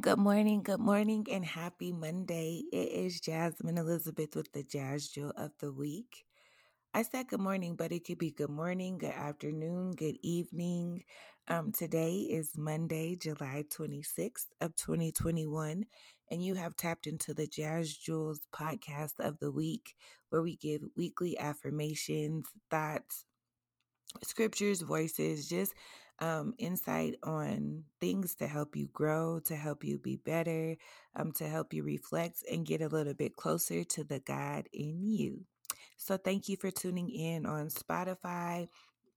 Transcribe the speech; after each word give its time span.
Good 0.00 0.18
morning, 0.18 0.62
good 0.62 0.80
morning, 0.80 1.26
and 1.30 1.44
happy 1.44 1.92
Monday. 1.92 2.62
It 2.72 2.92
is 2.92 3.20
Jasmine 3.20 3.76
Elizabeth 3.76 4.34
with 4.34 4.50
the 4.52 4.62
Jazz 4.62 5.08
Jewel 5.08 5.34
of 5.36 5.50
the 5.60 5.70
Week. 5.70 6.24
I 6.94 7.02
said 7.02 7.28
good 7.28 7.40
morning, 7.40 7.76
but 7.76 7.92
it 7.92 8.06
could 8.06 8.18
be 8.18 8.30
good 8.30 8.50
morning, 8.50 8.98
good 8.98 9.12
afternoon, 9.12 9.92
good 9.92 10.16
evening. 10.22 11.04
Um, 11.48 11.72
today 11.72 12.14
is 12.20 12.56
Monday, 12.56 13.16
July 13.16 13.64
26th 13.70 14.46
of 14.62 14.74
2021, 14.76 15.84
and 16.30 16.42
you 16.42 16.54
have 16.54 16.74
tapped 16.74 17.06
into 17.06 17.34
the 17.34 17.46
Jazz 17.46 17.94
Jewels 17.94 18.40
podcast 18.54 19.20
of 19.20 19.40
the 19.40 19.52
week, 19.52 19.94
where 20.30 20.42
we 20.42 20.56
give 20.56 20.82
weekly 20.96 21.38
affirmations, 21.38 22.46
thoughts, 22.70 23.26
scriptures, 24.24 24.82
voices, 24.82 25.48
just 25.48 25.74
um, 26.20 26.54
insight 26.58 27.16
on 27.22 27.84
things 28.00 28.34
to 28.36 28.46
help 28.46 28.76
you 28.76 28.88
grow, 28.92 29.40
to 29.46 29.56
help 29.56 29.84
you 29.84 29.98
be 29.98 30.16
better, 30.16 30.76
um, 31.16 31.32
to 31.32 31.48
help 31.48 31.72
you 31.72 31.82
reflect 31.82 32.44
and 32.50 32.66
get 32.66 32.80
a 32.82 32.88
little 32.88 33.14
bit 33.14 33.36
closer 33.36 33.84
to 33.84 34.04
the 34.04 34.20
God 34.20 34.68
in 34.72 35.02
you. 35.02 35.44
So, 35.96 36.16
thank 36.16 36.48
you 36.48 36.56
for 36.56 36.70
tuning 36.70 37.10
in 37.10 37.46
on 37.46 37.68
Spotify, 37.68 38.68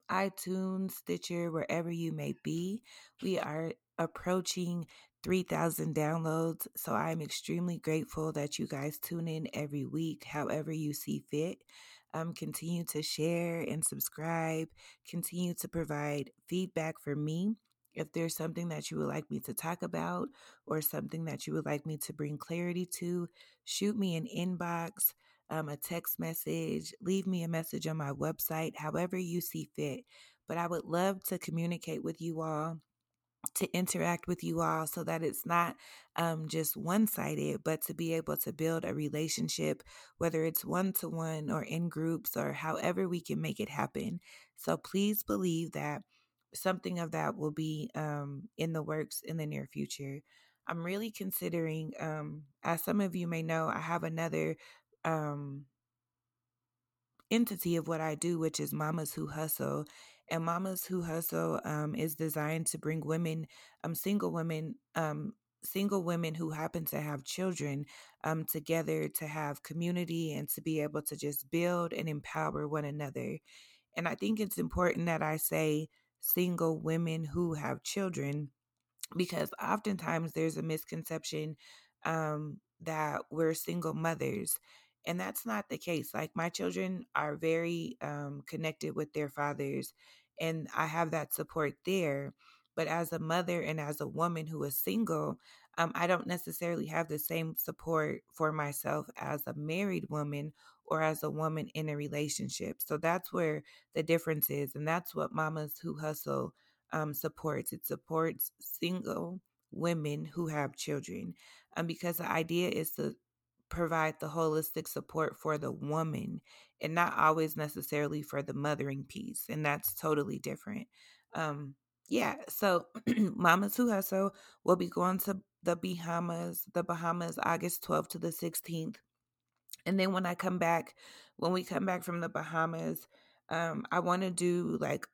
iTunes, 0.09 0.91
Stitcher, 0.91 1.51
wherever 1.51 1.91
you 1.91 2.11
may 2.11 2.35
be. 2.43 2.83
We 3.21 3.39
are 3.39 3.71
approaching 3.97 4.85
3,000 5.23 5.95
downloads. 5.95 6.67
So 6.75 6.93
I'm 6.93 7.21
extremely 7.21 7.77
grateful 7.79 8.31
that 8.33 8.59
you 8.59 8.67
guys 8.67 8.99
tune 8.99 9.27
in 9.27 9.47
every 9.53 9.85
week, 9.85 10.23
however 10.25 10.71
you 10.71 10.93
see 10.93 11.23
fit. 11.31 11.57
Um, 12.15 12.33
continue 12.33 12.85
to 12.85 13.03
share 13.03 13.59
and 13.59 13.83
subscribe. 13.83 14.69
Continue 15.05 15.53
to 15.55 15.67
provide 15.67 16.31
feedback 16.47 16.95
for 17.03 17.13
me. 17.13 17.55
If 17.93 18.13
there's 18.13 18.37
something 18.37 18.69
that 18.69 18.89
you 18.89 18.97
would 18.97 19.07
like 19.07 19.29
me 19.29 19.41
to 19.41 19.53
talk 19.53 19.83
about 19.83 20.29
or 20.65 20.81
something 20.81 21.25
that 21.25 21.45
you 21.45 21.51
would 21.53 21.65
like 21.65 21.85
me 21.85 21.97
to 21.97 22.13
bring 22.13 22.37
clarity 22.37 22.85
to, 22.99 23.27
shoot 23.65 23.97
me 23.97 24.15
an 24.15 24.27
inbox, 24.33 25.13
um, 25.49 25.67
a 25.67 25.75
text 25.75 26.17
message, 26.17 26.93
leave 27.01 27.27
me 27.27 27.43
a 27.43 27.49
message 27.49 27.85
on 27.85 27.97
my 27.97 28.11
website, 28.11 28.77
however 28.77 29.17
you 29.17 29.41
see 29.41 29.67
fit. 29.75 30.05
But 30.47 30.57
I 30.57 30.67
would 30.67 30.85
love 30.85 31.21
to 31.25 31.37
communicate 31.37 32.01
with 32.01 32.21
you 32.21 32.39
all 32.39 32.79
to 33.55 33.71
interact 33.73 34.27
with 34.27 34.43
you 34.43 34.61
all 34.61 34.85
so 34.85 35.03
that 35.03 35.23
it's 35.23 35.45
not 35.45 35.75
um, 36.15 36.47
just 36.47 36.77
one 36.77 37.07
sided, 37.07 37.61
but 37.63 37.81
to 37.83 37.93
be 37.93 38.13
able 38.13 38.37
to 38.37 38.53
build 38.53 38.85
a 38.85 38.93
relationship, 38.93 39.83
whether 40.17 40.43
it's 40.43 40.65
one 40.65 40.93
to 40.93 41.09
one 41.09 41.49
or 41.49 41.63
in 41.63 41.89
groups 41.89 42.35
or 42.37 42.53
however 42.53 43.07
we 43.07 43.21
can 43.21 43.41
make 43.41 43.59
it 43.59 43.69
happen. 43.69 44.19
So 44.57 44.77
please 44.77 45.23
believe 45.23 45.71
that 45.71 46.01
something 46.53 46.99
of 46.99 47.11
that 47.11 47.37
will 47.37 47.51
be 47.51 47.89
um, 47.95 48.43
in 48.57 48.73
the 48.73 48.83
works 48.83 49.21
in 49.23 49.37
the 49.37 49.45
near 49.45 49.67
future. 49.71 50.21
I'm 50.67 50.83
really 50.83 51.11
considering, 51.11 51.93
um, 51.99 52.43
as 52.63 52.83
some 52.83 53.01
of 53.01 53.15
you 53.15 53.27
may 53.27 53.43
know, 53.43 53.67
I 53.67 53.79
have 53.79 54.03
another 54.03 54.55
um, 55.03 55.65
entity 57.29 57.75
of 57.75 57.87
what 57.87 58.01
I 58.01 58.15
do, 58.15 58.39
which 58.39 58.59
is 58.59 58.73
Mamas 58.73 59.13
Who 59.13 59.27
Hustle. 59.27 59.85
And 60.29 60.43
Mamas 60.45 60.85
Who 60.85 61.01
Hustle 61.03 61.59
um, 61.63 61.95
is 61.95 62.15
designed 62.15 62.67
to 62.67 62.77
bring 62.77 63.01
women, 63.05 63.47
um, 63.83 63.95
single 63.95 64.31
women, 64.31 64.75
um, 64.95 65.33
single 65.63 66.03
women 66.03 66.35
who 66.35 66.51
happen 66.51 66.85
to 66.85 67.01
have 67.01 67.23
children 67.23 67.85
um, 68.23 68.45
together 68.45 69.07
to 69.07 69.27
have 69.27 69.63
community 69.63 70.33
and 70.33 70.49
to 70.49 70.61
be 70.61 70.81
able 70.81 71.01
to 71.03 71.15
just 71.15 71.49
build 71.51 71.93
and 71.93 72.09
empower 72.09 72.67
one 72.67 72.85
another. 72.85 73.37
And 73.95 74.07
I 74.07 74.15
think 74.15 74.39
it's 74.39 74.57
important 74.57 75.05
that 75.07 75.21
I 75.21 75.37
say 75.37 75.89
single 76.21 76.79
women 76.79 77.23
who 77.25 77.53
have 77.53 77.83
children 77.83 78.49
because 79.15 79.51
oftentimes 79.61 80.33
there's 80.33 80.57
a 80.57 80.63
misconception 80.63 81.55
um, 82.05 82.59
that 82.81 83.21
we're 83.31 83.53
single 83.53 83.93
mothers 83.93 84.57
and 85.05 85.19
that's 85.19 85.45
not 85.45 85.69
the 85.69 85.77
case 85.77 86.13
like 86.13 86.31
my 86.35 86.49
children 86.49 87.05
are 87.15 87.35
very 87.35 87.97
um, 88.01 88.41
connected 88.47 88.95
with 88.95 89.13
their 89.13 89.29
fathers 89.29 89.93
and 90.39 90.67
i 90.75 90.85
have 90.85 91.11
that 91.11 91.33
support 91.33 91.73
there 91.85 92.33
but 92.75 92.87
as 92.87 93.11
a 93.13 93.19
mother 93.19 93.61
and 93.61 93.79
as 93.79 94.01
a 94.01 94.07
woman 94.07 94.45
who 94.45 94.63
is 94.63 94.77
single 94.77 95.37
um, 95.77 95.91
i 95.95 96.07
don't 96.07 96.27
necessarily 96.27 96.85
have 96.85 97.07
the 97.07 97.19
same 97.19 97.55
support 97.57 98.21
for 98.33 98.51
myself 98.51 99.07
as 99.17 99.41
a 99.47 99.53
married 99.55 100.05
woman 100.09 100.53
or 100.85 101.01
as 101.01 101.23
a 101.23 101.29
woman 101.29 101.67
in 101.73 101.89
a 101.89 101.95
relationship 101.95 102.77
so 102.79 102.97
that's 102.97 103.31
where 103.33 103.63
the 103.93 104.03
difference 104.03 104.49
is 104.49 104.75
and 104.75 104.87
that's 104.87 105.15
what 105.15 105.33
mamas 105.33 105.77
who 105.81 105.97
hustle 105.97 106.53
um, 106.93 107.13
supports 107.13 107.73
it 107.73 107.85
supports 107.85 108.51
single 108.59 109.41
women 109.71 110.25
who 110.25 110.47
have 110.47 110.75
children 110.75 111.33
um, 111.77 111.87
because 111.87 112.17
the 112.17 112.31
idea 112.31 112.69
is 112.69 112.91
to 112.91 113.15
provide 113.69 114.15
the 114.19 114.27
holistic 114.27 114.87
support 114.87 115.37
for 115.37 115.57
the 115.57 115.71
woman 115.71 116.41
and 116.81 116.93
not 116.93 117.17
always 117.17 117.55
necessarily 117.55 118.21
for 118.21 118.41
the 118.41 118.53
mothering 118.53 119.05
piece. 119.07 119.45
And 119.49 119.65
that's 119.65 119.93
totally 119.93 120.39
different. 120.39 120.87
Um, 121.33 121.75
yeah, 122.07 122.35
so 122.47 122.85
Mamas 123.17 123.75
Who 123.75 123.89
Hustle 123.89 124.31
will 124.63 124.75
be 124.75 124.89
going 124.89 125.19
to 125.19 125.39
the 125.63 125.75
Bahamas, 125.75 126.63
the 126.73 126.83
Bahamas 126.83 127.39
August 127.41 127.83
12th 127.83 128.09
to 128.09 128.19
the 128.19 128.29
16th. 128.29 128.97
And 129.85 129.99
then 129.99 130.13
when 130.13 130.25
I 130.25 130.35
come 130.35 130.59
back, 130.59 130.95
when 131.37 131.51
we 131.51 131.63
come 131.63 131.85
back 131.85 132.03
from 132.03 132.21
the 132.21 132.29
Bahamas, 132.29 133.07
um, 133.49 133.85
I 133.91 133.99
want 133.99 134.21
to 134.21 134.31
do 134.31 134.77
like 134.79 135.07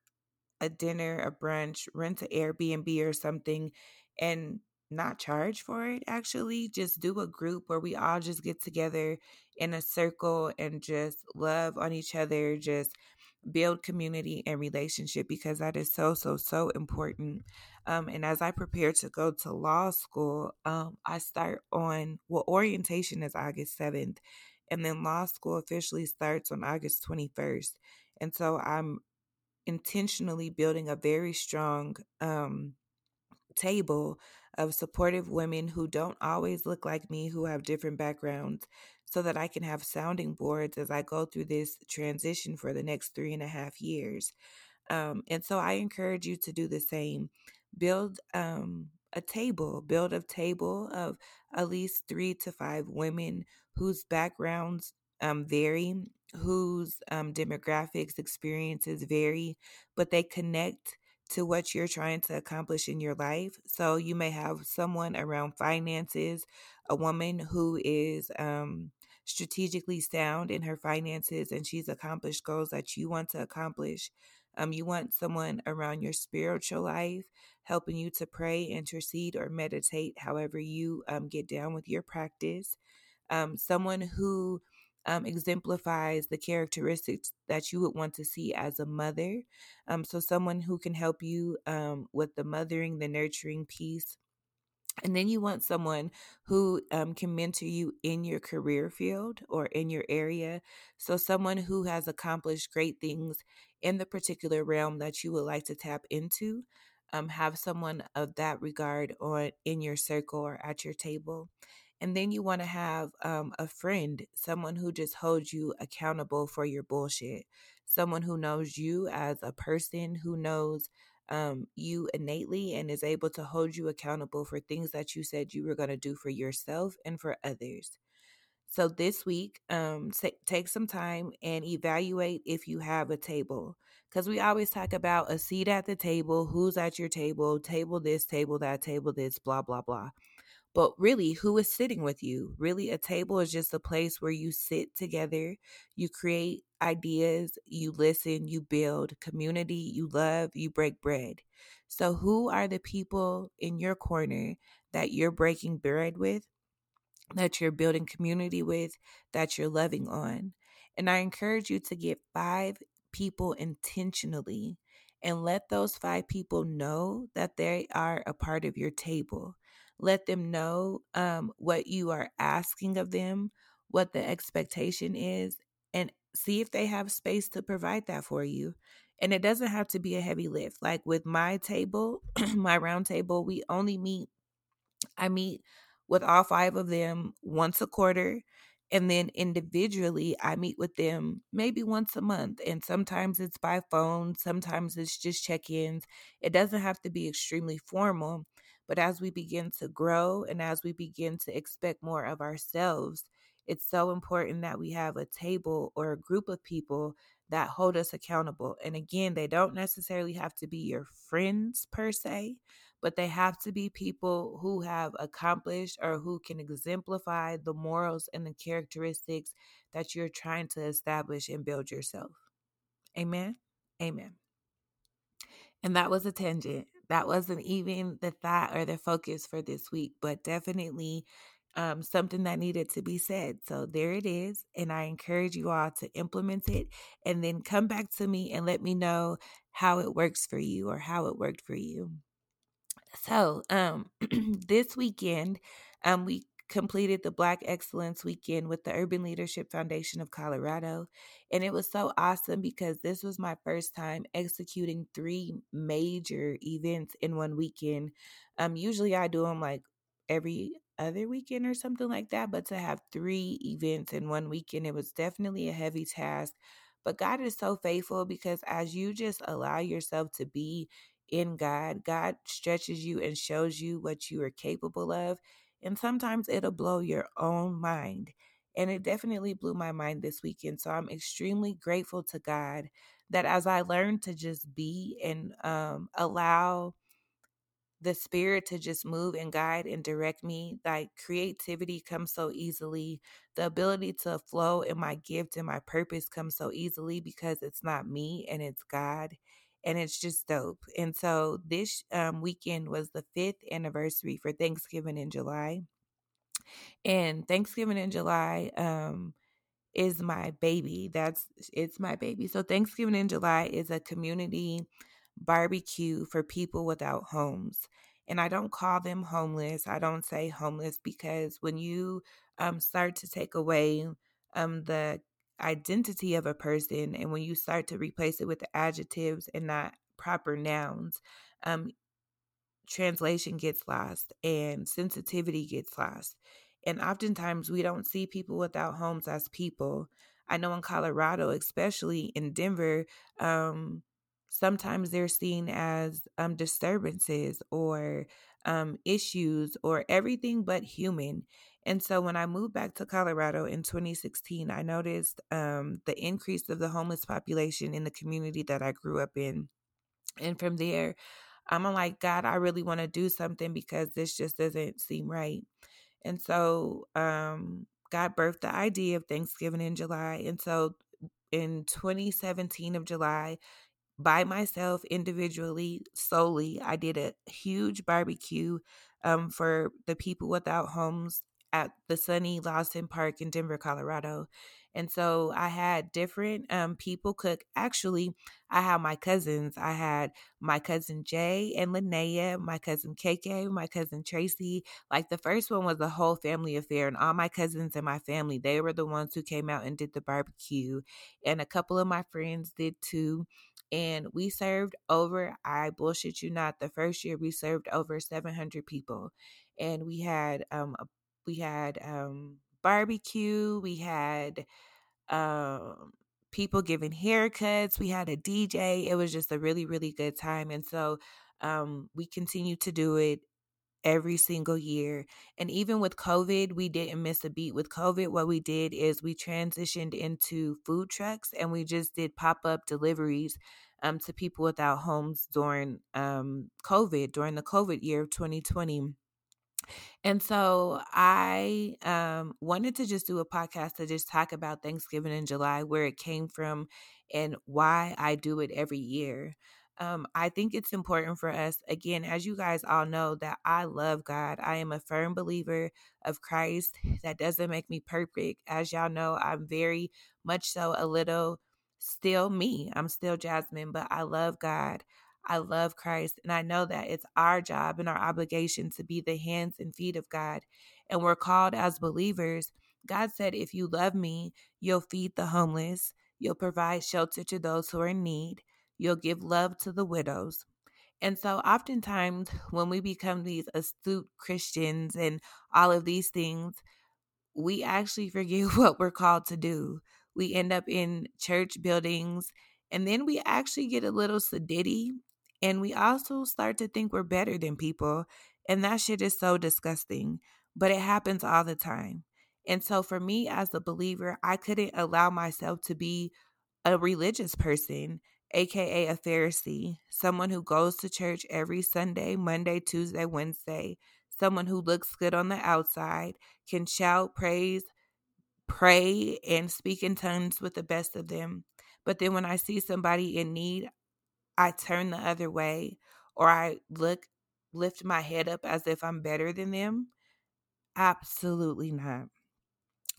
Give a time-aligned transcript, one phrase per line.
[0.60, 3.72] a dinner, a brunch, rent an Airbnb or something,
[4.20, 4.60] and
[4.92, 9.18] not charge for it actually just do a group where we all just get together
[9.58, 12.96] in a circle and just love on each other just
[13.50, 17.44] build community and relationship because that is so so so important.
[17.88, 22.44] Um, and as i prepare to go to law school um, i start on well
[22.48, 24.18] orientation is august 7th
[24.70, 27.74] and then law school officially starts on august 21st
[28.22, 29.00] and so i'm
[29.66, 32.74] intentionally building a very strong um,
[33.52, 34.20] table
[34.58, 38.66] of supportive women who don't always look like me, who have different backgrounds,
[39.06, 42.84] so that I can have sounding boards as I go through this transition for the
[42.84, 44.34] next three and a half years.
[44.90, 47.30] Um, and so I encourage you to do the same.
[47.78, 51.18] Build um, a table, build a table of
[51.56, 53.46] at least three to five women
[53.76, 55.96] whose backgrounds um, vary,
[56.36, 59.58] whose um, demographics, experiences vary,
[59.96, 60.98] but they connect
[61.32, 63.58] to what you're trying to accomplish in your life.
[63.66, 66.46] So you may have someone around finances,
[66.90, 68.92] a woman who is um,
[69.26, 74.12] strategically sound in her finances and she's accomplished goals that you want to accomplish.
[74.58, 77.24] Um, you want someone around your spiritual life
[77.64, 82.78] helping you to pray, intercede, or meditate, however you um, get down with your practice.
[83.30, 84.62] Um, someone who
[85.06, 89.42] um, exemplifies the characteristics that you would want to see as a mother.
[89.88, 94.18] Um, so, someone who can help you um, with the mothering, the nurturing piece.
[95.04, 96.12] And then you want someone
[96.44, 100.62] who um, can mentor you in your career field or in your area.
[100.98, 103.38] So, someone who has accomplished great things
[103.82, 106.64] in the particular realm that you would like to tap into.
[107.14, 111.50] Um, have someone of that regard or in your circle or at your table.
[112.02, 116.48] And then you want to have um, a friend, someone who just holds you accountable
[116.48, 117.46] for your bullshit,
[117.86, 120.90] someone who knows you as a person, who knows
[121.30, 125.54] um, you innately and is able to hold you accountable for things that you said
[125.54, 127.98] you were going to do for yourself and for others.
[128.72, 133.78] So this week, um, t- take some time and evaluate if you have a table.
[134.10, 138.00] Because we always talk about a seat at the table, who's at your table, table
[138.00, 140.10] this, table that, table this, blah, blah, blah.
[140.74, 142.56] But really, who is sitting with you?
[142.58, 145.58] Really, a table is just a place where you sit together,
[145.96, 151.42] you create ideas, you listen, you build community, you love, you break bread.
[151.90, 154.56] So, who are the people in your corner
[154.94, 156.48] that you're breaking bread with,
[157.36, 158.98] that you're building community with,
[159.34, 160.54] that you're loving on?
[160.96, 162.78] And I encourage you to get five
[163.12, 164.78] people intentionally
[165.22, 169.56] and let those five people know that they are a part of your table
[170.02, 173.52] let them know um, what you are asking of them,
[173.90, 175.58] what the expectation is,
[175.94, 178.74] and see if they have space to provide that for you.
[179.22, 180.78] And it doesn't have to be a heavy lift.
[180.82, 182.24] Like with my table,
[182.56, 184.30] my round table, we only meet,
[185.18, 185.62] I meet
[186.08, 188.42] with all five of them once a quarter.
[188.94, 192.60] And then individually, I meet with them maybe once a month.
[192.66, 196.04] And sometimes it's by phone, sometimes it's just check ins.
[196.42, 198.46] It doesn't have to be extremely formal.
[198.92, 203.24] But as we begin to grow and as we begin to expect more of ourselves,
[203.66, 207.16] it's so important that we have a table or a group of people
[207.48, 208.76] that hold us accountable.
[208.84, 212.58] And again, they don't necessarily have to be your friends per se,
[213.02, 218.28] but they have to be people who have accomplished or who can exemplify the morals
[218.34, 219.54] and the characteristics
[219.94, 222.32] that you're trying to establish and build yourself.
[223.18, 223.56] Amen.
[224.02, 224.34] Amen.
[225.82, 229.92] And that was a tangent that wasn't even the thought or the focus for this
[229.92, 231.26] week, but definitely
[231.76, 233.58] um, something that needed to be said.
[233.68, 234.66] So there it is.
[234.76, 236.88] And I encourage you all to implement it
[237.26, 239.38] and then come back to me and let me know
[239.72, 242.12] how it works for you or how it worked for you.
[243.24, 244.10] So um,
[244.68, 245.60] this weekend,
[246.06, 251.08] um, we completed the Black Excellence Weekend with the Urban Leadership Foundation of Colorado.
[251.52, 257.16] And it was so awesome because this was my first time executing three major events
[257.22, 258.12] in one weekend.
[258.58, 259.84] Um, usually I do them like
[260.30, 264.88] every other weekend or something like that, but to have three events in one weekend,
[264.88, 266.54] it was definitely a heavy task.
[267.04, 270.88] But God is so faithful because as you just allow yourself to be
[271.30, 275.38] in God, God stretches you and shows you what you are capable of.
[275.84, 278.32] And sometimes it'll blow your own mind.
[278.78, 280.80] And it definitely blew my mind this weekend.
[280.82, 282.90] So I'm extremely grateful to God
[283.30, 286.94] that as I learned to just be and um, allow
[288.02, 293.22] the spirit to just move and guide and direct me, like creativity comes so easily.
[293.56, 297.84] The ability to flow in my gift and my purpose comes so easily because it's
[297.84, 299.36] not me and it's God
[299.84, 300.80] and it's just dope.
[300.98, 305.84] And so this um, weekend was the fifth anniversary for Thanksgiving in July.
[307.04, 309.34] And Thanksgiving in July um,
[309.94, 311.10] is my baby.
[311.14, 312.48] That's it's my baby.
[312.48, 314.82] So Thanksgiving in July is a community
[315.38, 317.80] barbecue for people without homes.
[318.28, 319.88] And I don't call them homeless.
[319.88, 322.22] I don't say homeless because when you
[322.60, 324.08] um, start to take away
[324.56, 325.20] um, the
[325.62, 329.94] identity of a person and when you start to replace it with adjectives and not
[330.18, 331.22] proper nouns
[331.64, 331.92] um,
[332.88, 336.36] translation gets lost and sensitivity gets lost
[336.86, 340.10] and oftentimes we don't see people without homes as people.
[340.50, 343.06] I know in colorado especially in denver
[343.40, 344.02] um,
[344.50, 348.28] sometimes they're seen as um, disturbances or
[348.66, 351.44] um, issues or everything but human
[351.86, 356.70] and so when I moved back to Colorado in 2016, I noticed um, the increase
[356.70, 359.68] of the homeless population in the community that I grew up in.
[360.40, 361.16] And from there,
[361.70, 365.64] I'm like, God, I really want to do something because this just doesn't seem right.
[366.24, 370.44] And so um, God birthed the idea of Thanksgiving in July.
[370.46, 370.96] And so
[371.52, 373.58] in 2017 of July,
[374.20, 378.78] by myself individually solely i did a huge barbecue
[379.24, 381.42] um, for the people without homes
[381.74, 384.48] at the Sonny Lawson Park in Denver, Colorado.
[384.94, 387.64] And so I had different um, people cook.
[387.76, 388.34] Actually,
[388.70, 389.76] I had my cousins.
[389.78, 394.84] I had my cousin Jay and Linnea, my cousin KK, my cousin Tracy.
[395.10, 398.20] Like the first one was a whole family affair, and all my cousins and my
[398.20, 401.02] family, they were the ones who came out and did the barbecue.
[401.46, 403.46] And a couple of my friends did too.
[403.94, 408.86] And we served over, I bullshit you not, the first year we served over 700
[408.86, 409.32] people.
[409.80, 411.06] And we had um, a
[411.46, 414.66] we had um, barbecue, we had
[415.30, 416.14] um,
[416.52, 418.00] people giving haircuts.
[418.00, 419.08] We had a DJ.
[419.08, 420.70] It was just a really, really good time.
[420.70, 421.18] And so
[421.62, 423.40] um, we continue to do it
[424.04, 425.26] every single year.
[425.58, 427.76] And even with COVID, we didn't miss a beat.
[427.76, 432.36] With COVID, what we did is we transitioned into food trucks and we just did
[432.36, 433.58] pop up deliveries
[434.04, 439.14] um, to people without homes during um, COVID, during the COVID year of 2020.
[440.24, 445.34] And so I um, wanted to just do a podcast to just talk about Thanksgiving
[445.34, 446.88] in July, where it came from,
[447.34, 449.56] and why I do it every year.
[450.00, 453.84] Um, I think it's important for us, again, as you guys all know, that I
[453.84, 454.58] love God.
[454.62, 455.92] I am a firm believer
[456.26, 456.98] of Christ.
[457.24, 458.62] That doesn't make me perfect.
[458.68, 460.12] As y'all know, I'm very
[460.44, 461.60] much so a little
[462.00, 462.92] still me.
[462.96, 465.04] I'm still Jasmine, but I love God.
[465.46, 466.40] I love Christ.
[466.44, 469.96] And I know that it's our job and our obligation to be the hands and
[469.96, 470.62] feet of God.
[471.10, 472.72] And we're called as believers.
[473.06, 477.90] God said, if you love me, you'll feed the homeless, you'll provide shelter to those
[477.90, 478.62] who are in need,
[478.98, 480.66] you'll give love to the widows.
[481.24, 485.40] And so, oftentimes, when we become these astute Christians and
[485.74, 486.76] all of these things,
[487.56, 490.00] we actually forget what we're called to do.
[490.36, 492.52] We end up in church buildings
[492.92, 495.12] and then we actually get a little sedity
[495.62, 498.26] and we also start to think we're better than people.
[498.68, 500.40] And that shit is so disgusting,
[500.76, 502.24] but it happens all the time.
[502.68, 506.32] And so for me as a believer, I couldn't allow myself to be
[506.86, 508.22] a religious person,
[508.54, 513.98] aka a Pharisee, someone who goes to church every Sunday, Monday, Tuesday, Wednesday,
[514.40, 516.34] someone who looks good on the outside,
[516.70, 517.84] can shout praise,
[518.68, 521.64] pray, and speak in tongues with the best of them.
[522.06, 523.90] But then when I see somebody in need,
[524.58, 525.98] I turn the other way
[526.36, 527.26] or I look
[527.74, 530.08] lift my head up as if I'm better than them?
[530.96, 532.28] Absolutely not.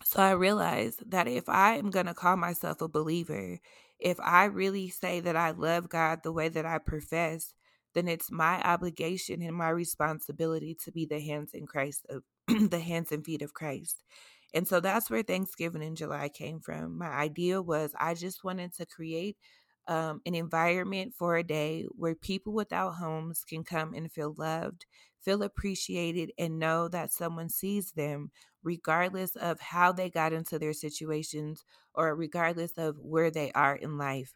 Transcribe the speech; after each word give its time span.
So 0.03 0.21
I 0.21 0.31
realized 0.31 1.09
that 1.11 1.27
if 1.27 1.47
I 1.47 1.75
am 1.77 1.89
going 1.89 2.07
to 2.07 2.13
call 2.13 2.35
myself 2.35 2.81
a 2.81 2.87
believer, 2.87 3.59
if 3.99 4.19
I 4.19 4.45
really 4.45 4.89
say 4.89 5.19
that 5.21 5.35
I 5.35 5.51
love 5.51 5.89
God 5.89 6.19
the 6.23 6.31
way 6.33 6.49
that 6.49 6.65
I 6.65 6.77
profess, 6.77 7.53
then 7.93 8.07
it's 8.07 8.31
my 8.31 8.61
obligation 8.63 9.41
and 9.41 9.55
my 9.55 9.69
responsibility 9.69 10.75
to 10.83 10.91
be 10.91 11.05
the 11.05 11.21
hands 11.21 11.51
and 11.53 11.67
Christ 11.67 12.05
of 12.09 12.23
the 12.69 12.79
hands 12.79 13.11
and 13.11 13.23
feet 13.23 13.41
of 13.41 13.53
Christ. 13.53 14.03
And 14.53 14.67
so 14.67 14.79
that's 14.79 15.09
where 15.09 15.23
Thanksgiving 15.23 15.81
in 15.81 15.95
July 15.95 16.29
came 16.29 16.59
from. 16.59 16.97
My 16.97 17.09
idea 17.09 17.61
was 17.61 17.93
I 17.99 18.13
just 18.13 18.43
wanted 18.43 18.73
to 18.75 18.85
create 18.85 19.37
um, 19.87 20.21
an 20.25 20.35
environment 20.35 21.13
for 21.13 21.35
a 21.35 21.43
day 21.43 21.85
where 21.91 22.15
people 22.15 22.53
without 22.53 22.91
homes 22.95 23.43
can 23.43 23.63
come 23.63 23.93
and 23.93 24.11
feel 24.11 24.33
loved, 24.37 24.85
feel 25.21 25.43
appreciated, 25.43 26.31
and 26.37 26.59
know 26.59 26.87
that 26.87 27.11
someone 27.11 27.49
sees 27.49 27.91
them, 27.93 28.31
regardless 28.63 29.35
of 29.35 29.59
how 29.59 29.91
they 29.91 30.09
got 30.09 30.33
into 30.33 30.57
their 30.59 30.73
situations 30.73 31.63
or 31.93 32.15
regardless 32.15 32.73
of 32.73 32.97
where 32.99 33.31
they 33.31 33.51
are 33.53 33.75
in 33.75 33.97
life. 33.97 34.33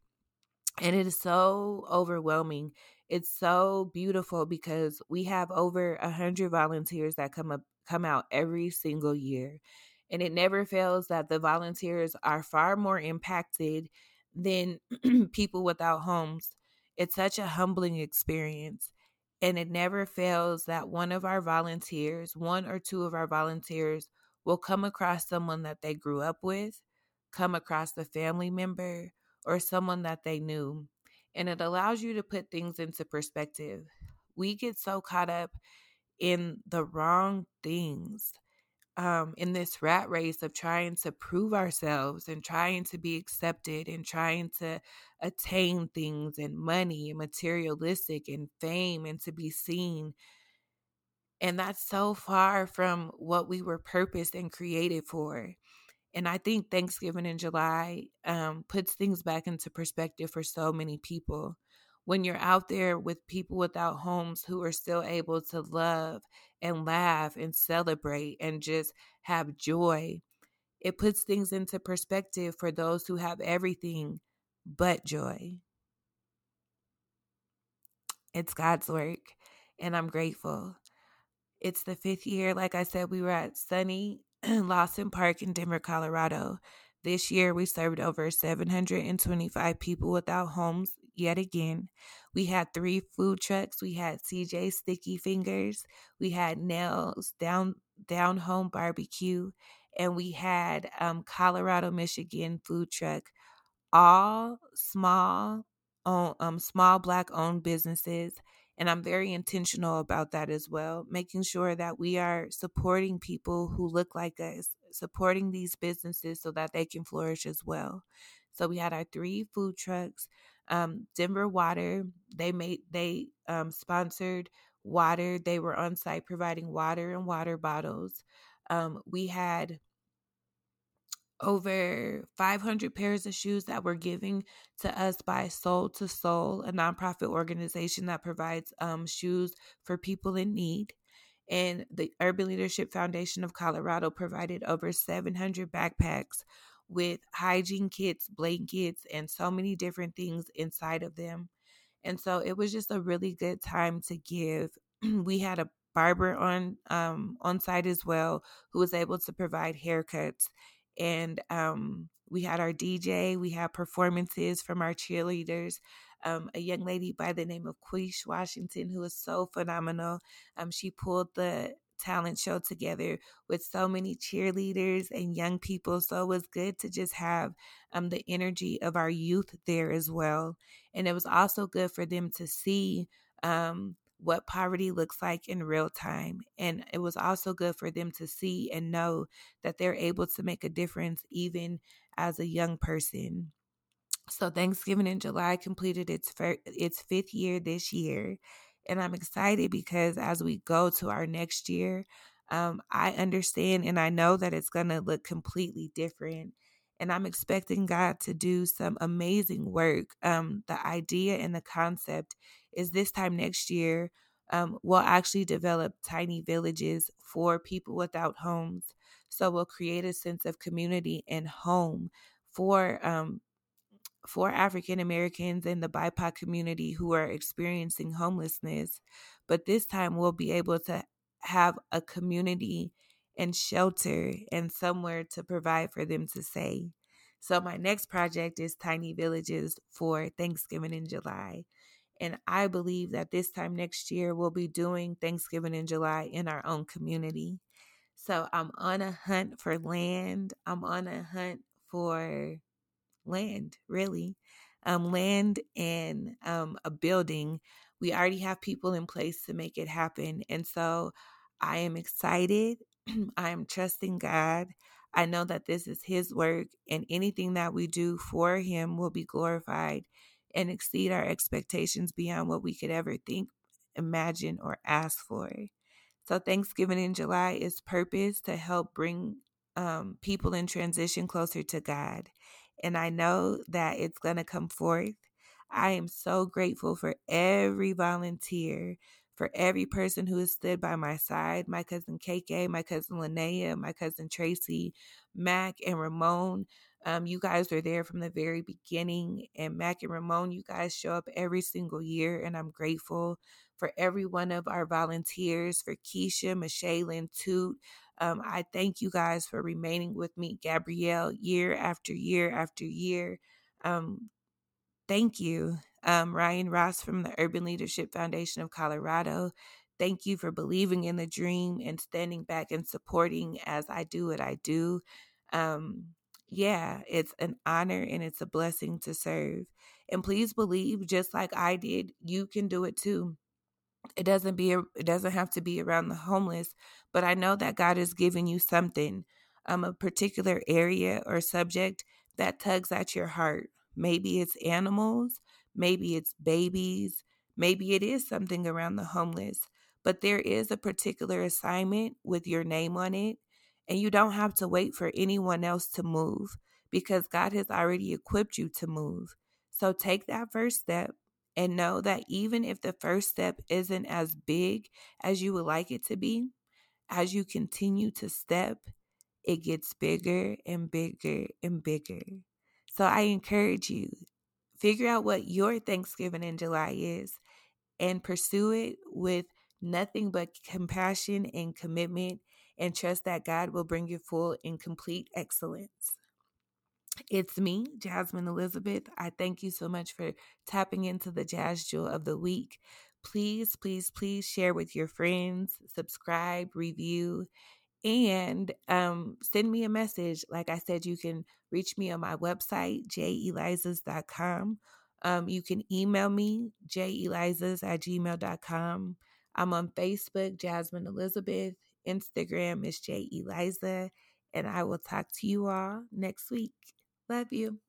And 0.81 0.95
it 0.95 1.07
is 1.07 1.19
so 1.19 1.85
overwhelming. 1.89 2.73
It's 3.09 3.29
so 3.29 3.85
beautiful 3.93 4.45
because 4.45 5.01
we 5.09 5.23
have 5.25 5.49
over 5.51 5.95
a 5.95 6.11
hundred 6.11 6.49
volunteers 6.49 7.15
that 7.15 7.31
come 7.33 7.51
up 7.51 7.61
come 7.87 8.03
out 8.05 8.25
every 8.31 8.69
single 8.69 9.15
year. 9.15 9.59
And 10.11 10.21
it 10.21 10.33
never 10.33 10.65
fails 10.65 11.07
that 11.07 11.29
the 11.29 11.39
volunteers 11.39 12.15
are 12.23 12.43
far 12.43 12.75
more 12.75 12.99
impacted 12.99 13.89
than 14.37 14.79
people 15.33 15.63
without 15.63 16.01
homes. 16.01 16.55
It's 16.95 17.15
such 17.15 17.39
a 17.39 17.47
humbling 17.47 17.97
experience. 17.97 18.91
And 19.41 19.57
it 19.59 19.69
never 19.69 20.05
fails 20.05 20.65
that 20.65 20.89
one 20.89 21.11
of 21.11 21.25
our 21.25 21.41
volunteers, 21.41 22.35
one 22.35 22.65
or 22.65 22.79
two 22.79 23.03
of 23.03 23.13
our 23.13 23.27
volunteers, 23.27 24.09
will 24.45 24.57
come 24.57 24.83
across 24.83 25.27
someone 25.27 25.63
that 25.63 25.81
they 25.81 25.93
grew 25.93 26.21
up 26.21 26.37
with, 26.41 26.81
come 27.31 27.53
across 27.53 27.95
a 27.97 28.05
family 28.05 28.49
member, 28.49 29.11
or 29.45 29.59
someone 29.59 30.03
that 30.03 30.23
they 30.23 30.39
knew. 30.39 30.87
And 31.35 31.49
it 31.49 31.61
allows 31.61 32.01
you 32.01 32.13
to 32.15 32.23
put 32.23 32.49
things 32.49 32.79
into 32.79 33.05
perspective. 33.05 33.83
We 34.35 34.55
get 34.55 34.79
so 34.79 35.01
caught 35.01 35.29
up 35.29 35.51
in 36.19 36.57
the 36.67 36.83
wrong 36.85 37.45
things 37.63 38.33
um, 38.97 39.35
in 39.37 39.53
this 39.53 39.81
rat 39.83 40.09
race 40.09 40.41
of 40.41 40.53
trying 40.53 40.95
to 40.97 41.11
prove 41.11 41.53
ourselves 41.53 42.27
and 42.27 42.43
trying 42.43 42.83
to 42.85 42.97
be 42.97 43.15
accepted 43.15 43.87
and 43.87 44.03
trying 44.03 44.49
to 44.59 44.81
attain 45.21 45.87
things 45.93 46.39
and 46.39 46.57
money 46.57 47.11
and 47.11 47.19
materialistic 47.19 48.27
and 48.27 48.49
fame 48.59 49.05
and 49.05 49.21
to 49.21 49.31
be 49.31 49.51
seen. 49.51 50.13
And 51.39 51.59
that's 51.59 51.87
so 51.87 52.15
far 52.15 52.65
from 52.65 53.11
what 53.17 53.47
we 53.47 53.61
were 53.61 53.77
purposed 53.77 54.33
and 54.33 54.51
created 54.51 55.05
for. 55.05 55.53
And 56.15 56.27
I 56.27 56.39
think 56.39 56.71
Thanksgiving 56.71 57.27
in 57.27 57.37
July 57.37 58.05
um, 58.25 58.65
puts 58.67 58.95
things 58.95 59.21
back 59.21 59.45
into 59.45 59.69
perspective 59.69 60.31
for 60.31 60.41
so 60.41 60.73
many 60.73 60.97
people 60.97 61.55
when 62.07 62.23
you're 62.23 62.37
out 62.37 62.69
there 62.69 62.97
with 62.97 63.27
people 63.27 63.57
without 63.57 63.97
homes 63.97 64.41
who 64.47 64.63
are 64.63 64.71
still 64.71 65.03
able 65.03 65.41
to 65.41 65.59
love 65.59 66.21
and 66.61 66.85
laugh 66.85 67.35
and 67.35 67.53
celebrate 67.53 68.37
and 68.39 68.63
just 68.63 68.93
have 69.23 69.57
joy, 69.57 70.21
it 70.79 70.97
puts 70.97 71.23
things 71.23 71.51
into 71.51 71.81
perspective 71.81 72.55
for 72.57 72.71
those 72.71 73.05
who 73.05 73.17
have 73.17 73.41
everything 73.41 74.21
but 74.65 75.03
joy. 75.03 75.57
It's 78.33 78.53
God's 78.53 78.87
work, 78.87 79.33
and 79.77 79.93
I'm 79.93 80.07
grateful. 80.07 80.77
It's 81.59 81.83
the 81.83 81.97
fifth 81.97 82.25
year. 82.25 82.53
Like 82.53 82.73
I 82.73 82.83
said, 82.83 83.11
we 83.11 83.21
were 83.21 83.31
at 83.31 83.57
Sonny 83.57 84.21
Lawson 84.47 85.09
Park 85.09 85.41
in 85.41 85.51
Denver, 85.51 85.79
Colorado. 85.79 86.59
This 87.03 87.31
year, 87.31 87.53
we 87.53 87.65
served 87.65 87.99
over 87.99 88.31
725 88.31 89.77
people 89.81 90.13
without 90.13 90.47
homes 90.47 90.93
yet 91.17 91.37
again. 91.37 91.89
We 92.33 92.45
had 92.45 92.73
three 92.73 93.01
food 93.15 93.39
trucks. 93.41 93.81
We 93.81 93.93
had 93.93 94.21
CJ 94.23 94.69
Sticky 94.69 95.17
Fingers. 95.17 95.83
We 96.19 96.31
had 96.31 96.57
Nails 96.57 97.33
Down 97.39 97.75
Down 98.07 98.37
Home 98.37 98.69
Barbecue, 98.69 99.51
and 99.97 100.15
we 100.15 100.31
had 100.31 100.89
um, 100.99 101.23
Colorado 101.23 101.91
Michigan 101.91 102.59
food 102.63 102.91
truck. 102.91 103.23
All 103.93 104.59
small, 104.75 105.65
um, 106.05 106.59
small 106.59 106.99
black 106.99 107.29
owned 107.31 107.63
businesses, 107.63 108.35
and 108.77 108.89
I'm 108.89 109.01
very 109.01 109.33
intentional 109.33 109.99
about 109.99 110.31
that 110.31 110.49
as 110.49 110.67
well, 110.69 111.05
making 111.09 111.43
sure 111.43 111.73
that 111.75 111.97
we 111.99 112.17
are 112.17 112.47
supporting 112.49 113.19
people 113.19 113.69
who 113.69 113.87
look 113.87 114.13
like 114.13 114.39
us, 114.39 114.69
supporting 114.91 115.51
these 115.51 115.75
businesses 115.75 116.41
so 116.41 116.51
that 116.51 116.73
they 116.73 116.85
can 116.85 117.03
flourish 117.05 117.45
as 117.45 117.61
well. 117.65 118.03
So 118.53 118.67
we 118.67 118.77
had 118.77 118.93
our 118.93 119.05
three 119.05 119.47
food 119.53 119.77
trucks 119.77 120.27
um, 120.69 121.07
Denver 121.15 121.47
Water. 121.47 122.05
They 122.35 122.51
made 122.51 122.79
they 122.91 123.27
um, 123.47 123.71
sponsored 123.71 124.49
water. 124.83 125.39
They 125.39 125.59
were 125.59 125.75
on 125.75 125.95
site 125.95 126.25
providing 126.25 126.71
water 126.71 127.13
and 127.13 127.25
water 127.25 127.57
bottles. 127.57 128.23
Um, 128.69 129.01
we 129.05 129.27
had 129.27 129.79
over 131.41 132.27
500 132.35 132.95
pairs 132.95 133.25
of 133.25 133.35
shoes 133.35 133.65
that 133.65 133.83
were 133.83 133.95
given 133.95 134.43
to 134.81 134.99
us 134.99 135.17
by 135.25 135.47
Soul 135.49 135.89
to 135.89 136.07
Soul, 136.07 136.63
a 136.63 136.71
nonprofit 136.71 137.27
organization 137.27 138.07
that 138.07 138.23
provides 138.23 138.73
um, 138.81 139.05
shoes 139.05 139.53
for 139.83 139.97
people 139.97 140.35
in 140.35 140.53
need. 140.53 140.93
And 141.49 141.85
the 141.93 142.11
Urban 142.19 142.47
Leadership 142.47 142.91
Foundation 142.91 143.43
of 143.43 143.53
Colorado 143.53 144.09
provided 144.09 144.63
over 144.63 144.91
700 144.91 145.71
backpacks 145.71 146.43
with 146.89 147.19
hygiene 147.33 147.89
kits, 147.89 148.27
blankets, 148.29 149.05
and 149.13 149.29
so 149.29 149.51
many 149.51 149.75
different 149.75 150.15
things 150.15 150.45
inside 150.55 151.03
of 151.03 151.15
them. 151.15 151.49
And 152.03 152.19
so 152.19 152.39
it 152.39 152.57
was 152.57 152.71
just 152.71 152.91
a 152.91 153.01
really 153.01 153.33
good 153.33 153.61
time 153.61 154.01
to 154.07 154.17
give. 154.17 154.71
we 155.01 155.39
had 155.39 155.59
a 155.59 155.69
barber 155.93 156.35
on 156.35 156.77
um, 156.89 157.37
on 157.41 157.59
site 157.59 157.87
as 157.87 158.05
well 158.05 158.43
who 158.71 158.79
was 158.79 158.93
able 158.93 159.17
to 159.17 159.33
provide 159.33 159.75
haircuts 159.75 160.45
and 160.99 161.41
um, 161.49 162.07
we 162.29 162.43
had 162.43 162.59
our 162.59 162.71
dj 162.71 163.35
we 163.35 163.49
had 163.49 163.73
performances 163.73 164.61
from 164.61 164.83
our 164.83 164.93
cheerleaders 164.93 165.79
um, 166.23 166.49
a 166.53 166.59
young 166.59 166.83
lady 166.83 167.11
by 167.11 167.33
the 167.33 167.45
name 167.45 167.67
of 167.67 167.79
Quish 167.79 168.25
Washington, 168.25 168.89
who 168.89 168.99
was 168.99 169.13
so 169.13 169.49
phenomenal. 169.53 170.19
Um, 170.57 170.71
she 170.71 170.91
pulled 170.91 171.29
the 171.35 171.75
talent 171.97 172.37
show 172.37 172.59
together 172.59 173.19
with 173.47 173.63
so 173.63 173.87
many 173.87 174.15
cheerleaders 174.15 175.07
and 175.11 175.35
young 175.35 175.59
people. 175.59 176.01
So 176.01 176.23
it 176.23 176.27
was 176.27 176.47
good 176.47 176.79
to 176.79 176.89
just 176.89 177.13
have 177.13 177.53
um, 177.93 178.09
the 178.09 178.23
energy 178.27 178.81
of 178.81 178.95
our 178.95 179.09
youth 179.09 179.55
there 179.65 179.91
as 179.91 180.09
well. 180.11 180.57
And 180.93 181.07
it 181.07 181.13
was 181.13 181.25
also 181.25 181.67
good 181.67 181.91
for 181.91 182.05
them 182.05 182.31
to 182.37 182.47
see 182.47 183.07
um, 183.43 183.95
what 184.19 184.47
poverty 184.47 184.91
looks 184.91 185.21
like 185.21 185.47
in 185.47 185.63
real 185.63 185.89
time. 185.89 186.41
And 186.57 186.85
it 186.91 186.99
was 186.99 187.17
also 187.17 187.53
good 187.53 187.75
for 187.75 187.91
them 187.91 188.11
to 188.13 188.27
see 188.27 188.71
and 188.71 188.91
know 188.91 189.25
that 189.63 189.77
they're 189.77 189.95
able 189.95 190.27
to 190.27 190.43
make 190.43 190.63
a 190.63 190.69
difference 190.69 191.23
even 191.29 191.79
as 192.17 192.39
a 192.39 192.47
young 192.47 192.77
person. 192.77 193.51
So 194.29 194.49
Thanksgiving 194.49 195.07
in 195.07 195.19
July 195.19 195.55
completed 195.55 196.09
its 196.09 196.31
fir- 196.31 196.57
its 196.65 197.01
fifth 197.01 197.33
year 197.33 197.59
this 197.59 197.93
year, 197.93 198.37
and 198.89 199.01
I'm 199.01 199.13
excited 199.13 199.71
because 199.71 200.17
as 200.17 200.43
we 200.43 200.57
go 200.65 200.89
to 200.91 201.09
our 201.09 201.27
next 201.27 201.69
year, 201.69 202.05
um, 202.49 202.81
I 202.91 203.11
understand 203.11 203.85
and 203.85 203.99
I 203.99 204.09
know 204.09 204.37
that 204.37 204.53
it's 204.53 204.69
going 204.69 204.89
to 204.89 205.01
look 205.01 205.23
completely 205.23 205.91
different. 205.95 206.53
And 206.99 207.11
I'm 207.11 207.25
expecting 207.25 207.85
God 207.85 208.19
to 208.21 208.33
do 208.33 208.65
some 208.65 208.97
amazing 209.01 209.71
work. 209.71 210.15
Um, 210.23 210.63
the 210.67 210.85
idea 210.85 211.35
and 211.37 211.53
the 211.53 211.61
concept 211.61 212.35
is 212.73 212.91
this 212.91 213.11
time 213.11 213.35
next 213.37 213.69
year, 213.69 214.11
um, 214.51 214.77
we'll 214.81 214.99
actually 214.99 215.45
develop 215.45 215.93
tiny 216.03 216.41
villages 216.41 217.11
for 217.19 217.59
people 217.59 217.95
without 217.95 218.35
homes. 218.37 218.85
So 219.29 219.51
we'll 219.51 219.65
create 219.65 220.05
a 220.05 220.13
sense 220.13 220.45
of 220.45 220.59
community 220.59 221.23
and 221.27 221.47
home 221.47 222.09
for 222.51 223.05
um, 223.05 223.41
for 224.27 224.51
African 224.51 224.99
Americans 224.99 225.65
in 225.65 225.79
the 225.79 225.89
BIPOC 225.89 226.35
community 226.35 226.91
who 226.91 227.13
are 227.13 227.25
experiencing 227.25 228.13
homelessness. 228.13 229.01
But 229.47 229.65
this 229.65 229.85
time 229.85 230.17
we'll 230.17 230.33
be 230.33 230.51
able 230.51 230.79
to 230.81 231.03
have 231.39 231.79
a 231.91 232.01
community 232.01 232.91
and 233.37 233.55
shelter 233.55 234.33
and 234.51 234.71
somewhere 234.71 235.23
to 235.23 235.43
provide 235.43 235.91
for 235.93 236.05
them 236.05 236.27
to 236.33 236.43
stay. 236.43 236.89
So, 237.39 237.61
my 237.61 237.77
next 237.77 238.07
project 238.07 238.59
is 238.59 238.75
Tiny 238.75 239.13
Villages 239.13 239.77
for 239.91 240.27
Thanksgiving 240.29 240.93
in 240.93 241.07
July. 241.07 241.65
And 242.19 242.39
I 242.47 242.67
believe 242.67 243.11
that 243.11 243.29
this 243.31 243.51
time 243.51 243.75
next 243.75 244.09
year, 244.09 244.33
we'll 244.33 244.49
be 244.49 244.67
doing 244.67 245.15
Thanksgiving 245.21 245.75
in 245.75 245.85
July 245.85 246.29
in 246.33 246.47
our 246.47 246.65
own 246.65 246.85
community. 246.85 247.59
So, 248.15 248.47
I'm 248.51 248.71
on 248.77 249.01
a 249.01 249.11
hunt 249.11 249.59
for 249.61 249.77
land. 249.77 250.53
I'm 250.65 250.83
on 250.83 251.07
a 251.07 251.23
hunt 251.23 251.61
for 251.89 252.57
land, 253.27 253.77
really. 253.87 254.35
Um, 254.85 255.11
land 255.11 255.59
and 255.75 256.35
um, 256.45 256.77
a 256.85 256.91
building. 256.91 257.59
We 257.99 258.13
already 258.13 258.39
have 258.39 258.61
people 258.61 258.93
in 258.93 259.05
place 259.07 259.43
to 259.45 259.53
make 259.53 259.77
it 259.77 259.87
happen. 259.87 260.43
And 260.49 260.65
so 260.65 261.11
I 261.59 261.77
am 261.77 261.97
excited. 261.97 262.77
I 263.37 263.49
am 263.49 263.65
trusting 263.65 264.19
God. 264.19 264.67
I 265.13 265.25
know 265.25 265.43
that 265.45 265.65
this 265.65 265.87
is 265.87 266.01
His 266.03 266.33
work, 266.33 266.67
and 266.89 267.05
anything 267.09 267.55
that 267.55 267.73
we 267.73 267.87
do 267.87 268.17
for 268.17 268.57
Him 268.57 268.97
will 268.97 269.09
be 269.09 269.25
glorified 269.25 270.03
and 270.53 270.69
exceed 270.69 271.11
our 271.11 271.25
expectations 271.25 272.11
beyond 272.11 272.49
what 272.49 272.63
we 272.63 272.75
could 272.75 272.91
ever 272.91 273.17
think, 273.25 273.49
imagine, 273.95 274.59
or 274.61 274.77
ask 274.85 275.17
for. 275.25 275.49
So, 276.27 276.39
Thanksgiving 276.39 276.99
in 276.99 277.13
July 277.13 277.53
is 277.53 277.81
purpose 277.81 278.41
to 278.41 278.55
help 278.57 278.93
bring 278.93 279.37
um, 279.75 280.17
people 280.21 280.53
in 280.53 280.67
transition 280.67 281.27
closer 281.27 281.63
to 281.63 281.79
God 281.79 282.29
and 282.83 282.97
I 282.97 283.09
know 283.09 283.59
that 283.69 283.99
it's 283.99 284.19
going 284.19 284.37
to 284.37 284.43
come 284.43 284.69
forth. 284.69 285.13
I 285.71 285.91
am 285.91 286.07
so 286.07 286.45
grateful 286.45 286.95
for 286.95 287.15
every 287.27 287.93
volunteer, 287.93 288.97
for 289.35 289.49
every 289.53 289.85
person 289.85 290.25
who 290.27 290.39
has 290.39 290.53
stood 290.53 290.81
by 290.81 290.95
my 290.95 291.17
side 291.17 291.67
my 291.67 291.83
cousin 291.83 292.17
KK, 292.19 292.67
my 292.67 292.83
cousin 292.83 293.17
Linnea, 293.17 293.77
my 293.77 293.93
cousin 293.93 294.29
Tracy, 294.29 294.93
Mac, 295.35 295.75
and 295.85 295.99
Ramon. 295.99 296.65
Um, 297.05 297.25
you 297.25 297.39
guys 297.39 297.71
were 297.71 297.81
there 297.81 298.03
from 298.03 298.19
the 298.19 298.29
very 298.29 298.61
beginning, 298.61 299.47
and 299.55 299.77
Mac 299.77 300.03
and 300.03 300.11
Ramon, 300.11 300.51
you 300.51 300.63
guys 300.67 300.93
show 300.95 301.13
up 301.13 301.27
every 301.35 301.61
single 301.61 302.01
year, 302.01 302.41
and 302.43 302.57
I'm 302.57 302.71
grateful 302.71 303.37
for 303.77 303.91
every 303.97 304.25
one 304.25 304.51
of 304.51 304.67
our 304.67 304.85
volunteers, 304.85 305.81
for 305.81 305.95
Keisha, 305.97 306.57
Michelle, 306.57 307.09
and 307.11 307.29
Toot, 307.31 307.77
um, 308.19 308.41
I 308.43 308.65
thank 308.73 309.01
you 309.01 309.09
guys 309.09 309.45
for 309.45 309.61
remaining 309.61 310.15
with 310.15 310.37
me, 310.37 310.57
Gabrielle, 310.61 311.31
year 311.31 311.75
after 311.75 312.13
year 312.13 312.51
after 312.51 312.85
year. 312.85 313.39
Um, 313.83 314.29
thank 315.07 315.39
you, 315.39 315.77
um, 316.03 316.35
Ryan 316.35 316.69
Ross 316.69 317.01
from 317.01 317.23
the 317.23 317.33
Urban 317.37 317.65
Leadership 317.65 318.13
Foundation 318.13 318.61
of 318.61 318.71
Colorado. 318.71 319.51
Thank 319.99 320.25
you 320.25 320.37
for 320.37 320.51
believing 320.51 321.03
in 321.05 321.15
the 321.15 321.27
dream 321.27 321.79
and 321.83 321.99
standing 321.99 322.43
back 322.43 322.71
and 322.71 322.87
supporting 322.87 323.59
as 323.65 323.85
I 323.89 324.03
do 324.03 324.27
what 324.27 324.41
I 324.41 324.57
do. 324.63 325.01
Um, 325.53 326.05
yeah, 326.49 327.01
it's 327.09 327.33
an 327.39 327.55
honor 327.65 328.01
and 328.01 328.23
it's 328.23 328.41
a 328.41 328.45
blessing 328.45 328.99
to 328.99 329.13
serve. 329.13 329.65
And 330.09 330.23
please 330.23 330.53
believe, 330.53 331.05
just 331.07 331.33
like 331.33 331.55
I 331.55 331.75
did, 331.75 332.13
you 332.23 332.47
can 332.47 332.67
do 332.67 332.83
it 332.85 332.95
too 332.95 333.35
it 334.17 334.23
doesn't 334.23 334.55
be 334.55 334.71
it 334.71 335.05
doesn't 335.05 335.31
have 335.31 335.49
to 335.51 335.61
be 335.61 335.81
around 335.81 336.09
the 336.09 336.15
homeless 336.15 336.73
but 337.13 337.23
i 337.23 337.33
know 337.33 337.55
that 337.55 337.75
god 337.75 337.97
is 337.97 338.13
giving 338.13 338.47
you 338.47 338.59
something 338.59 339.23
um 339.67 339.83
a 339.83 339.93
particular 339.93 340.61
area 340.67 341.21
or 341.25 341.41
subject 341.41 342.03
that 342.37 342.59
tugs 342.59 342.91
at 342.91 343.15
your 343.15 343.27
heart. 343.27 343.69
Maybe 343.95 344.39
it's 344.41 344.55
animals 344.63 345.39
maybe 345.75 346.15
it's 346.15 346.33
babies 346.43 347.23
maybe 347.55 347.93
it 347.93 348.03
is 348.03 348.27
something 348.27 348.67
around 348.67 348.95
the 348.95 349.03
homeless 349.05 349.59
but 350.03 350.21
there 350.21 350.39
is 350.39 350.71
a 350.71 350.77
particular 350.77 351.43
assignment 351.43 352.15
with 352.23 352.47
your 352.47 352.63
name 352.63 352.95
on 352.97 353.13
it 353.13 353.37
and 353.87 353.99
you 353.99 354.09
don't 354.11 354.33
have 354.33 354.53
to 354.55 354.67
wait 354.67 354.93
for 354.95 355.11
anyone 355.15 355.63
else 355.63 355.87
to 355.87 356.03
move 356.03 356.57
because 356.91 357.27
god 357.27 357.53
has 357.53 357.69
already 357.69 358.13
equipped 358.13 358.57
you 358.57 358.69
to 358.69 358.87
move. 358.87 359.35
So 359.71 359.93
take 359.93 360.25
that 360.27 360.51
first 360.51 360.79
step 360.81 361.15
and 361.57 361.77
know 361.77 362.01
that 362.01 362.23
even 362.29 362.65
if 362.65 362.81
the 362.81 362.93
first 362.93 363.29
step 363.29 363.61
isn't 363.69 364.07
as 364.07 364.35
big 364.35 364.89
as 365.23 365.43
you 365.43 365.53
would 365.53 365.65
like 365.65 365.91
it 365.91 366.05
to 366.07 366.17
be, 366.17 366.49
as 367.09 367.33
you 367.33 367.45
continue 367.45 368.11
to 368.11 368.29
step, 368.29 368.79
it 369.43 369.63
gets 369.63 369.93
bigger 369.93 370.57
and 370.65 370.91
bigger 370.91 371.47
and 371.63 371.83
bigger. 371.83 372.21
So 372.87 373.05
I 373.05 373.21
encourage 373.21 373.89
you, 373.89 374.09
figure 374.77 375.07
out 375.07 375.23
what 375.23 375.47
your 375.47 375.79
Thanksgiving 375.79 376.43
in 376.43 376.57
July 376.57 376.95
is 376.97 377.39
and 377.99 378.23
pursue 378.23 378.71
it 378.71 378.97
with 379.07 379.45
nothing 379.81 380.31
but 380.31 380.49
compassion 380.63 381.45
and 381.47 381.75
commitment 381.75 382.41
and 382.77 382.95
trust 382.95 383.25
that 383.25 383.45
God 383.45 383.71
will 383.71 383.83
bring 383.85 384.07
you 384.07 384.19
full 384.19 384.57
and 384.63 384.79
complete 384.79 385.29
excellence. 385.35 386.17
It's 387.29 387.59
me, 387.59 387.87
Jasmine 387.97 388.47
Elizabeth. 388.47 389.03
I 389.17 389.31
thank 389.37 389.61
you 389.61 389.69
so 389.69 389.89
much 389.89 390.15
for 390.15 390.31
tapping 390.65 391.03
into 391.03 391.29
the 391.29 391.43
Jazz 391.43 391.83
Jewel 391.83 392.07
of 392.07 392.23
the 392.23 392.37
Week. 392.37 392.79
Please, 393.23 393.75
please, 393.75 394.09
please 394.09 394.45
share 394.45 394.73
with 394.73 394.95
your 394.95 395.07
friends, 395.07 395.75
subscribe, 395.93 396.69
review, 396.73 397.47
and 398.05 398.71
um, 398.87 399.37
send 399.43 399.69
me 399.69 399.83
a 399.83 399.89
message. 399.89 400.45
Like 400.49 400.69
I 400.69 400.77
said, 400.77 401.05
you 401.05 401.17
can 401.17 401.43
reach 401.69 401.97
me 401.97 402.11
on 402.11 402.21
my 402.21 402.37
website, 402.37 403.07
jelizas.com. 403.09 404.77
Um, 405.23 405.49
you 405.49 405.61
can 405.61 405.83
email 405.91 406.29
me, 406.29 406.71
jelizas 406.87 407.83
at 407.83 408.01
gmail.com. 408.01 409.15
I'm 409.55 409.73
on 409.73 409.89
Facebook, 409.89 410.57
Jasmine 410.57 411.07
Elizabeth. 411.07 411.73
Instagram 412.07 412.85
is 412.85 413.01
J 413.01 413.27
Eliza. 413.33 414.11
And 414.53 414.65
I 414.65 414.83
will 414.83 414.99
talk 414.99 415.27
to 415.39 415.47
you 415.47 415.67
all 415.67 416.03
next 416.11 416.51
week. 416.51 416.96
Love 417.29 417.53
you. 417.53 417.79